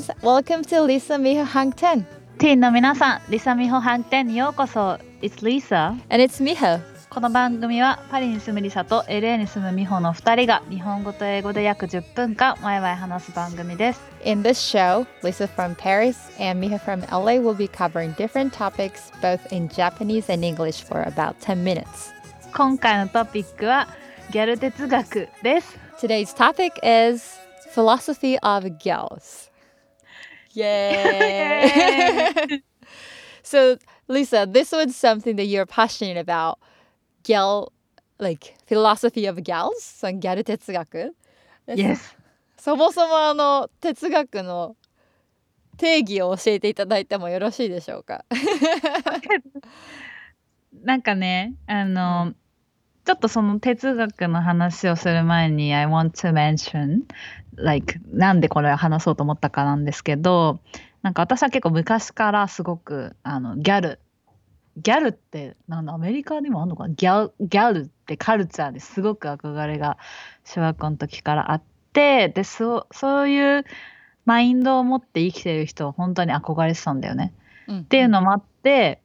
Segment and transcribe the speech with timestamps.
[0.00, 0.10] Japanese.
[0.22, 2.06] Welcome to Lisa Miho Hang Ten.
[2.38, 4.98] ティーンの皆さん、リサミホ飯店にようこそ。
[5.20, 5.90] It's Lisa.
[6.08, 6.80] And it's Miho.
[7.10, 14.00] この番組はパリに住むリサと LA に住むミホの2人が日本語と英語で約10分間ワイワイ話す番組です。
[14.24, 19.12] In this show, Lisa from Paris and Miho from LA will be covering different topics
[19.20, 22.14] both in Japanese and English for about 10 minutes.
[22.54, 23.88] 今回のトピックは
[24.30, 25.78] ギャル哲学です。
[26.00, 27.38] Today's topic is
[27.74, 29.49] philosophy of girls.
[30.53, 31.69] Yay!
[33.43, 36.59] so, Lisa, this was something that you're passionate about.
[37.23, 37.71] Gal,
[38.19, 41.15] like philosophy of gals, そのギャル哲学
[41.67, 42.15] Yes.
[42.57, 44.75] そもそもあの哲学の
[45.77, 48.25] 定義を教えていただいてもよろしいでしょうか
[50.83, 52.33] なんかね、あの、
[53.05, 57.01] ちょっとその哲学の話をする前に I want to mention
[57.55, 60.59] like なんでこれを話そうと思ったかなんですけど
[61.01, 63.99] なんか私は結構昔からすごくあのギャル
[64.77, 66.93] ギャルってなんだアメリカにもあるのかな？
[66.93, 69.97] ギャギャルってカルチャーですごく憧れが
[70.45, 73.65] 小学校の時からあってでそうそういう
[74.25, 77.33] マインドを持って生きてる人は本当に憧れてたんだよね。
[77.69, 79.01] っっていうのもあって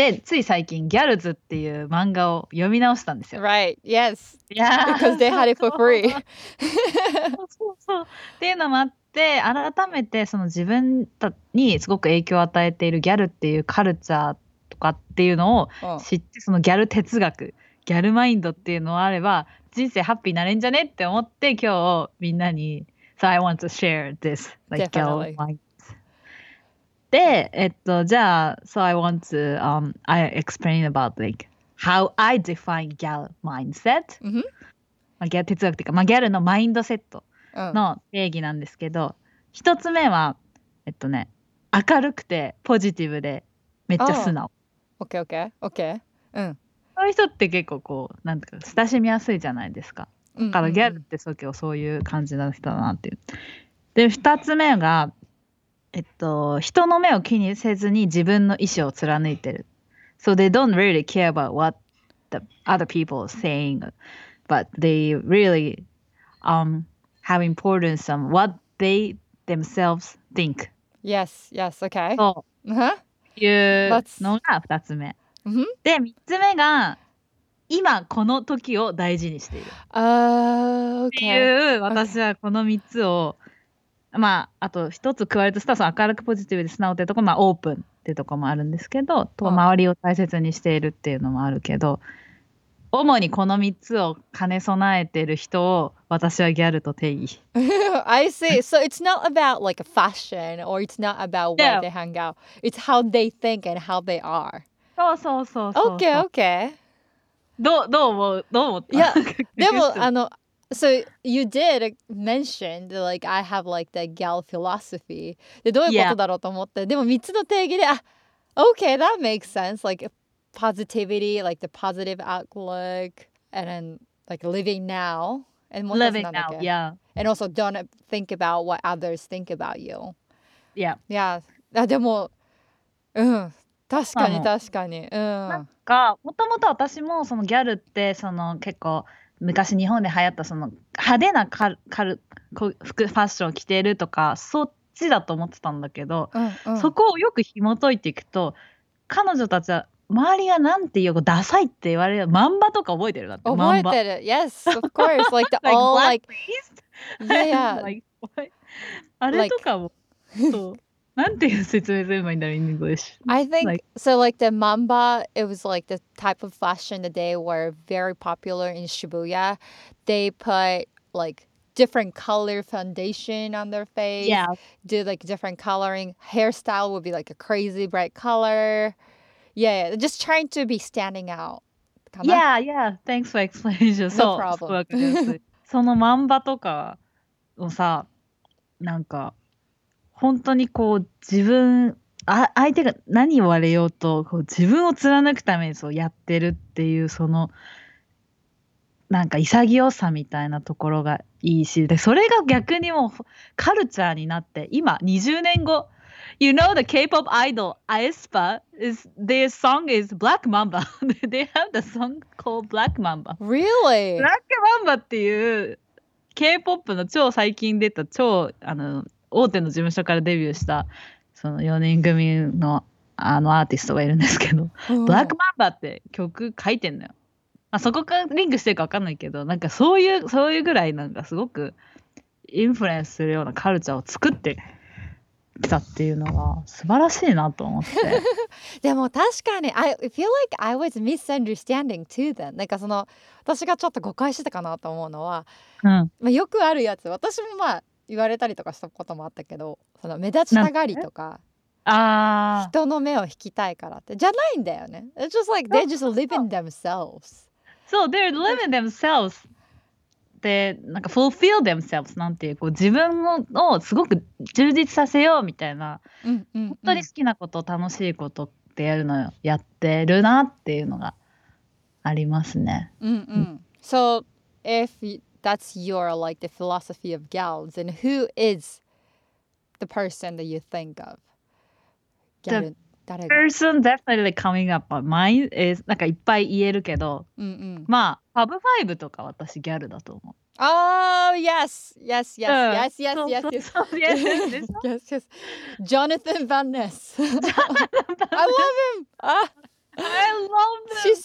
[0.00, 3.42] でつい最近「ギャルズ」っていう漫画を読み直したんですよ。
[3.42, 4.38] Right, yes.
[4.50, 6.08] いやー Because they had it for free.
[7.50, 14.36] そうそうっていうのもあって改めてその自分たにすごく影響を与えているギャルっていうカルチャー
[14.70, 17.52] とかっていうのをうん知ってそのギャル哲学
[17.84, 22.86] ギャルマインドっていうのがあれば人生ハッピーになれんじゃねって思って今日みんなに
[23.20, 25.36] So I want to share this like Definitely.
[27.10, 34.42] でえっとじゃあ So I want to um I explain about like how I define gal mindset、うんま
[35.20, 37.24] あ、ギャル哲学っていうか、まあ、ギャルのマインドセット
[37.54, 37.74] うん。
[37.74, 39.16] の定義なんですけど
[39.52, 40.36] 一つ目は
[40.86, 41.28] えっとね
[41.72, 43.44] 明るくてポジティブで
[43.88, 44.50] めっちゃ素直。
[45.00, 46.00] OK, OK, OK.
[46.34, 46.58] うん。
[46.96, 50.08] そういう人って結構こうなんていうか親しみやすいじゃないですか。
[50.36, 53.18] だだからギャルってそうそういう感じの人だなっていう。
[53.94, 55.12] で二つ目が
[55.92, 59.66] えっと人の目を気にせずに自分の意思を貫いてる
[60.18, 61.76] So they don't really care about what
[62.30, 63.80] the other people are saying
[64.48, 65.84] but they really
[66.42, 66.84] um
[67.22, 70.70] have importance on what they themselves think
[71.02, 72.16] Yes, yes, OK.
[72.16, 72.92] と Uh-huh.
[73.36, 73.90] いう
[74.22, 75.16] のが2つ目。
[75.46, 76.98] うんで3つ目が
[77.70, 81.74] 今この時を大事にしているっ Uh, て okay.
[81.74, 83.36] いう私はこの3つを
[84.12, 92.00] まああと1つ加えるとしたらその明るくポジティブで素直っていうところまあオープンっていうところもあるんですけどとうん周りを大切にしているっていうのもあるけど
[92.92, 97.40] 主にこの3つを兼ね備えてる人を私はギャルと定義。
[98.04, 98.58] I see.
[98.62, 101.80] So it's not about like a fashion or it's not about where Yeah.
[101.80, 102.34] they hang out.
[102.64, 104.62] It's how they think and how they are.
[104.96, 105.96] そうそうそうそうそう。
[105.98, 106.72] Okay, okay.
[107.60, 108.96] どうどう思うどう思った？
[108.96, 109.14] いや
[109.54, 110.28] でも あの
[110.71, 116.15] so you did mention that, like I have like the gal philosophy でどういうこと Yeah.
[116.15, 118.01] だろうと思ってでも3つの定義であ
[118.55, 120.09] okay that makes sense like
[120.53, 126.59] positivity like the positive outlook and then like living now and もう一つ living なんだっ now
[126.59, 130.15] け yeah and also don't think about what others think about you
[130.75, 131.41] yeah いや
[131.75, 132.31] あでも
[133.13, 133.53] うん
[133.87, 135.19] 確かにうん確かにうん
[135.49, 139.05] なんかもともと私もそのギャルってその結構
[139.40, 142.20] 昔日本で流行ったその派手なカルカル
[142.54, 146.80] 服ファッションを着てるとかそっちだと思ってたんだけど、うんうん。
[146.80, 148.54] そこをよく紐解いていくと
[149.08, 154.10] 彼女たちは周りがなんていうかダサいって言われるマンバとか覚えてるだって覚えてる。
[154.24, 155.32] Yes of course.
[155.32, 157.32] Like the Like all like blackface?
[157.32, 157.82] yeah yeah.
[158.36, 158.52] Like?
[159.18, 159.92] あれとかも、
[160.50, 160.76] そう
[161.15, 164.17] なんていう説明すればいいんだろう in English I think Like- so.
[164.17, 168.69] Like the mamba, it was like the type of fashion that they were very popular
[168.69, 169.57] in Shibuya.
[170.05, 174.27] They put like different color foundation on their face.
[174.27, 174.47] yeah
[174.85, 176.15] Do like different coloring.
[176.21, 178.93] Hairstyle would be like a crazy bright color.
[179.53, 179.95] Yeah, yeah.
[179.95, 181.61] Just trying to be standing out.
[182.11, 182.97] かな Yeah, yeah.
[183.05, 184.09] Thanks for explanation.
[184.11, 184.57] そ う problem.
[184.57, 186.97] すごいわか りやすいそのマンバとか
[187.57, 188.05] をさ、
[188.81, 189.33] なんか、
[190.20, 191.96] 本当にこう自分、
[192.26, 197.50] あ相手が何言われようとこう自分を貫くためにそうやってるっていうその
[199.08, 203.24] なんか潔さみたいなところがいいしでそれが逆にもう
[203.56, 205.88] カルチャーになって今20年後
[206.38, 210.86] You know the K-pop idol aespa is their song is Black Mamba.
[211.26, 213.36] They have the song called Black Mamba.
[213.40, 214.16] Really?
[214.16, 215.78] ブラックマンバっていう
[216.34, 220.86] K-POP の超最近出た超あの大手の事務所からデビューした
[221.34, 222.84] その4人組の
[223.16, 227.10] あのアーティストがいるんですけど、うんブラックマンバーって曲書いてんのよ。
[227.70, 231.74] まあ、そこからリンクしてるか分かんないけど、なんかそういう、そういうぐらいなんかすごく
[232.48, 234.56] インフルエンスするようなカルチャーを作って
[235.62, 237.90] きたっていうのが素晴らしいなと思って。
[238.82, 243.06] でも確かに I feel like I was misunderstanding too then なんかその
[243.42, 245.46] 私がちょっと誤解してたかなと思うのは、
[245.84, 245.90] うん。
[245.90, 251.40] まあ、よくあるやつ私もまあ言われたりとかしたこともあったけどその目立ちたがりとか。
[251.82, 257.50] 人の目を引きたいからってじゃないんだよね It's just like they just live in themselves
[257.90, 259.48] そう、they're living themselves.
[260.40, 264.24] で、なんか fulfill themselves なんていう、こう自分ををすごく
[264.54, 271.14] 充実させようみたいな、うんうん、うん、本当に好きなこと、楽しいことってやるのよ、やってるなっていうのが
[272.04, 272.92] ありますね。
[273.00, 273.60] うんうん。
[273.82, 274.24] So
[274.62, 278.81] if that's your like the philosophy of gals then who is
[279.79, 281.19] the person that you think of?
[282.43, 282.75] ギャル
[283.05, 287.85] 誰が person definitely coming up on mine is なんかいっぱい言えるけど、うんうん。
[287.87, 290.35] まあ、ファブファイブとか私ギャルだと思う。
[290.57, 293.61] Oh yes, yes, yes, うん yes, yes, そう yes, そう yes.
[293.61, 295.27] そ う yes, yes, yes, yes.
[295.83, 297.19] Jonathan Van Ness.
[297.19, 297.41] I love
[298.97, 299.05] him.
[299.19, 299.51] Ah,
[299.97, 300.49] I love
[300.89, 301.18] them she's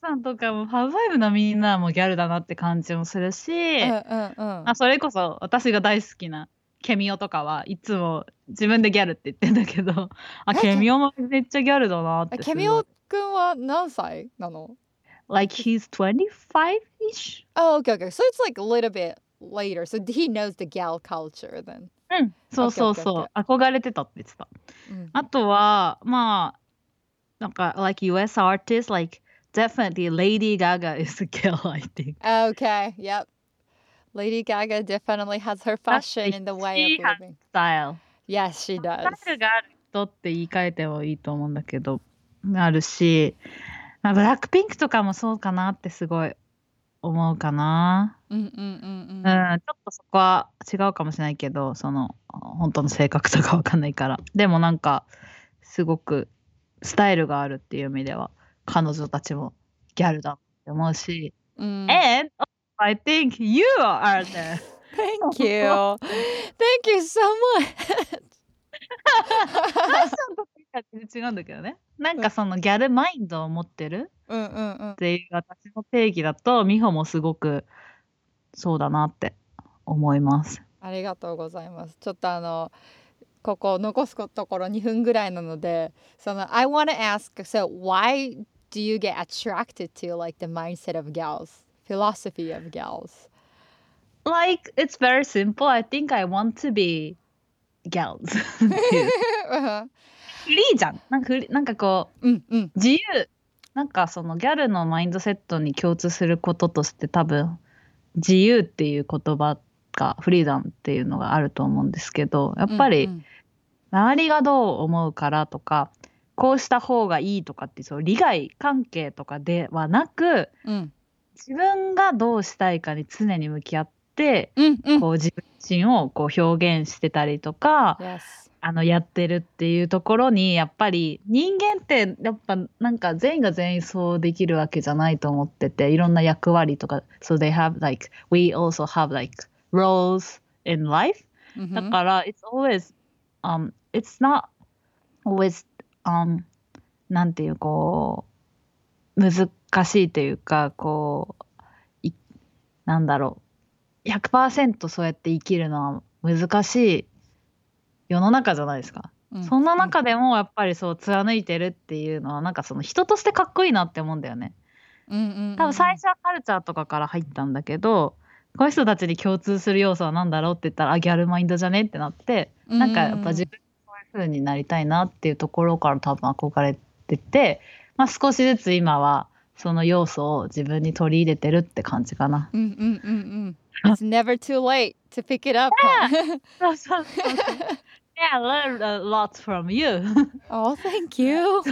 [0.00, 6.48] さんとかもファブファイブのみんなもギャルだなって感じもするし、うんうんうんあそれこそ私が大好きな
[6.82, 10.08] ケミオとかはいつも自分でギャルって言ってんだけど
[10.46, 14.76] あえケミオもめっちゃギャルだなってえケミオくんは何歳なの
[15.28, 17.46] ？Like he's 25-ish?
[17.54, 18.10] Oh, okay, okay.
[18.10, 19.86] So it's like a little bit later.
[19.86, 21.88] So he knows the gal culture then.
[22.10, 24.48] うんそうそうそう憧れてたって言ってた
[24.90, 26.60] うんあとはまあ
[27.38, 29.20] なんか like US artists like
[29.52, 33.26] definitely Lady Gaga is a girl I think Okay, yep.
[34.14, 37.36] Lady Gaga definitely has her fashion in the way of living.
[37.50, 39.02] style Yes, she ス does.
[39.02, 42.00] タイルがある人って言い換えてもいいと思うんだけど
[42.54, 43.34] あるし、
[44.02, 46.32] まあ、ブラックピンクとかもそうかなってすごい
[47.02, 49.58] 思うかな、うんうんうんうんうん。
[49.58, 55.04] ちょっとそこは違うかもしれないけどその本当の性格とかわかんないからでもなんか
[55.62, 56.28] すごく
[56.82, 58.30] スタイルがあるっていう意味では
[58.72, 59.52] 彼女たちも
[59.96, 61.86] ギャルだって思うし、うん。
[61.90, 62.30] And
[62.76, 64.60] I think you are there
[64.94, 65.64] Thank you.
[65.68, 67.20] Thank you so
[67.58, 68.30] much.
[71.12, 74.94] 違うんだけどねなんかそのギャルマインドを持ってるっ。
[74.96, 77.64] ていう私の定義だと美穂もすごく
[78.54, 79.34] そうだなって
[79.84, 80.62] 思います。
[80.80, 81.96] ありがとうございます。
[82.00, 82.70] ちょっとあの
[83.42, 91.12] ここ残すところ2分ぐらいなので、その I want to ask, so why do you get attracted to like the mindset of
[91.12, 93.28] gals, philosophy of gals?
[94.24, 95.66] Like it's very simple.
[95.66, 97.16] I think I want to be
[97.84, 97.90] う
[100.44, 101.00] フリーじゃん。
[101.10, 102.98] なんかフリなんかこううんうん自由
[103.74, 107.58] なんかそのギャルのマインドセットに共通することとして多分
[108.16, 109.58] 自由っていう言葉
[109.92, 113.24] がフリーダムっていうのがあると思うんですけどやっぱり、うん
[113.92, 115.90] 周りがどう思うからとか
[116.40, 120.92] こうした方がいいとかってそう利害関係とかではなくうん
[121.34, 125.00] 自分がどうしたいかに常に向き合って、うんうん。
[125.00, 128.20] こう自分自身をこう表現してたりとか Yes.
[128.62, 139.32] あのやってるっていうところにやっぱり人間ってやっぱなんか全員が全員そうできるわけじゃないと思ってていろんな役割とか so they have like we also have like
[139.72, 141.24] roles in life
[141.56, 142.94] うんだから、it's always,
[143.42, 144.44] um, it's not
[145.24, 145.66] always,
[146.04, 146.42] um,
[147.08, 148.24] なんていう、こ
[149.16, 149.50] う、難
[149.84, 151.44] しいというか、こう、
[152.02, 152.14] い
[152.84, 153.42] なんだろ
[154.04, 157.08] う、100%そうやって生きるのは難しい
[158.08, 159.10] 世の中じゃないですか。
[159.32, 164.54] うんそんな中でもやっぱりそう貫いてるっていうのはなんかその人としてかっこいいなって思うんだよね。
[165.56, 168.16] 多分最初はカルチャーとかから入ったんだけど、
[168.58, 173.60] この人たちに共通する要素は何だろうって言ったらあギャルマインドじゃねってなって、なんかやっぱ自分
[174.12, 176.76] 風になりたいなっていうところから多分憧れ
[177.06, 177.60] てて、
[177.96, 179.26] まあ、少しずつ今は
[179.56, 182.48] その要素を自分に取り入れてるって感じかな。
[182.52, 183.92] うんうんうんうん。
[183.92, 185.74] It's never too late to pick it up.
[185.82, 186.40] huh?
[186.58, 187.34] そうそうそう。
[188.16, 190.02] yeah, I learned a lot from you.
[190.50, 191.62] oh, thank you.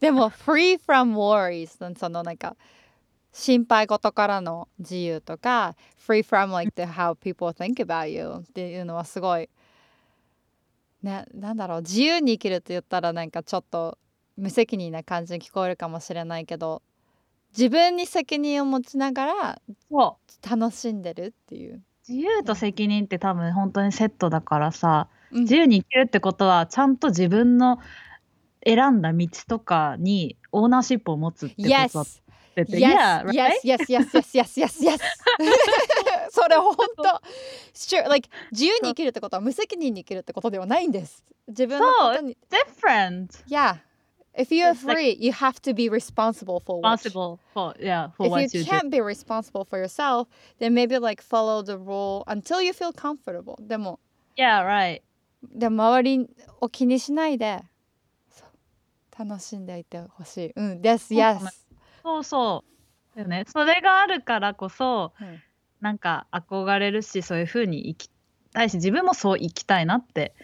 [0.00, 2.56] でも free from worries そのなんか
[3.32, 9.48] 心配事からの自由とか free from like the how people think about you っていうのはすごい
[11.02, 13.98] ねなんだろう自由に生きるって言ったらなんかちょっと
[14.36, 16.82] 無責任な感じに聞こえるかもしれないけど
[17.56, 21.82] 自分に責任を持ちながらそう楽しんでるっていう。
[22.08, 27.78] 自由と責任って多分本当にセットだからさ、うん自由に生きるってことはちゃんと自分の
[28.66, 32.00] 選んだ道とかにオーナーシップを持つってことだ!
[32.02, 32.06] っ
[32.54, 33.24] てて Yes!
[33.26, 33.52] Yes!
[33.62, 33.78] Yes!
[33.88, 34.08] Yes!
[34.08, 34.40] Yes!
[34.40, 34.60] Yes!
[34.62, 34.84] Yes!
[34.84, 35.00] Yes!
[36.30, 37.02] それ本当
[37.74, 41.24] sure, like 自由に生きるってことは無責任に生きるってことではないんです。
[41.48, 42.36] 自分のことに。
[42.50, 43.44] Different.
[43.48, 43.76] Yeah.
[44.36, 48.10] If you're It's like- free, you have to be responsible for what Possible for yeah
[48.16, 48.70] for if what you you do.
[48.70, 50.28] can't be responsible for yourself,
[50.60, 53.56] then maybe like follow the rule until you feel comfortable.
[53.66, 53.98] でも、
[54.36, 55.00] Yeah, right.
[55.42, 56.28] でも周り
[56.60, 57.60] を気にしないで、
[58.30, 60.52] そう楽しんでいてほしい。
[60.54, 61.50] うん、です、yes な。
[62.04, 62.64] そうそ
[63.14, 63.16] う。
[63.16, 63.44] だよね。
[63.48, 65.42] それがあるからこそうん
[65.80, 68.10] なんか憧れるしそういう風に生き
[68.52, 70.34] たいし自分もそう生きたいなって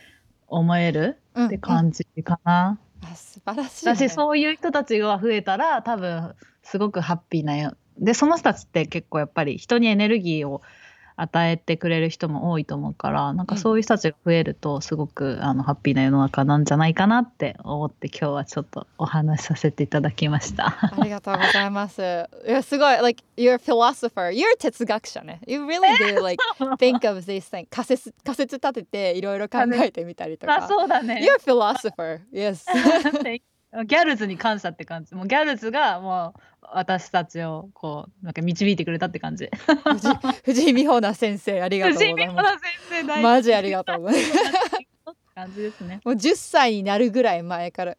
[0.47, 2.79] 思えるうんって感じかな。
[2.81, 3.93] うんあ素晴らしい、ね。
[3.93, 10.63] だしそういう人たちが増えたら多分すごくハッピーなよでその人たちって結構やっぱり人にエネルギーを
[11.17, 20.77] 与えてくれる人も多いと思うからなんかそういう人たちが増えるとすごくあのハッピーな世の中なんじゃないかなって思って今日はちょっとお話しさせていただきました。
[20.93, 22.01] ありがとうございます。
[22.47, 24.31] いや、すごい、like, you're a philosopher.
[24.31, 25.41] You're 哲学者ね。
[25.47, 26.43] You really do, like,
[26.79, 27.67] think of these things.
[27.71, 30.69] 仮説、仮説立てていろいろ考えてみたりとあか。
[30.69, 31.21] そうだね。
[31.23, 32.21] You're a philosopher.
[32.33, 32.65] Yes.
[33.87, 35.15] ギャルズに感謝って感じ。
[35.15, 36.41] もうギャルズがもう
[36.73, 39.51] 私たちをこうなんか導いてくれたって感じ。
[39.85, 40.09] 藤
[40.45, 42.23] 藤井美穂奈先生、ありがとうございます。
[42.23, 44.95] 藤井美穂奈先生マジありがとうございます。
[45.35, 46.01] 感じですね。
[46.05, 47.97] もう10歳になるぐらい前から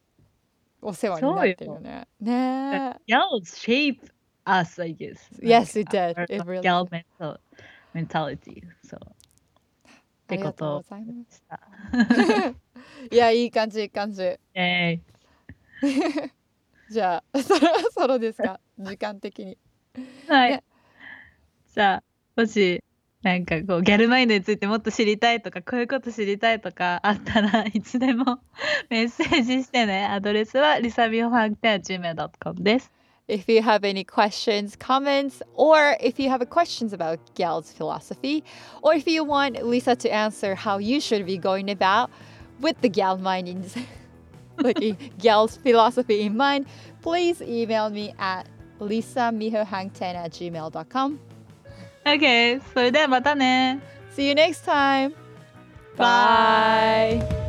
[0.81, 2.07] お世話になってるよね。
[2.21, 3.99] ね Gals shape
[4.45, 5.17] us, I guess.
[5.41, 6.11] Yes, it did.
[6.29, 7.37] It really gal mental
[7.93, 8.63] mentality.
[8.83, 8.99] そう。
[9.89, 11.59] ってことをありがとうございました。
[12.49, 12.55] す。
[13.15, 14.23] いや、いい感じ、いい感じ。
[14.53, 14.99] え
[16.89, 17.59] じゃあ、そろ
[17.91, 19.57] そろですか時間的に。
[20.27, 20.63] ーはいね。
[21.73, 22.03] じゃあ、
[22.35, 22.83] もし、
[23.21, 28.39] なんかこう、ギャルマインドについてもっと知りたいとか、こういうこと知りたいとかあったらいつでも
[28.89, 30.05] メッセージしてね。
[30.05, 32.91] アドレスはリサビオファンクテン gmail.com です。
[33.27, 38.43] If you have any questions, comments, or if you have questions about Gal's philosophy,
[38.83, 42.11] or if you want Lisa to answer how you should be going about
[42.61, 43.63] with the Gal mind in
[44.58, 46.66] like in Gal's philosophy in mind,
[47.02, 48.46] please email me at
[48.80, 51.18] lisamihohangten at gmail.com.
[52.04, 53.80] OK、それではまたね。
[54.16, 55.14] See you next time.
[55.96, 57.43] Bye.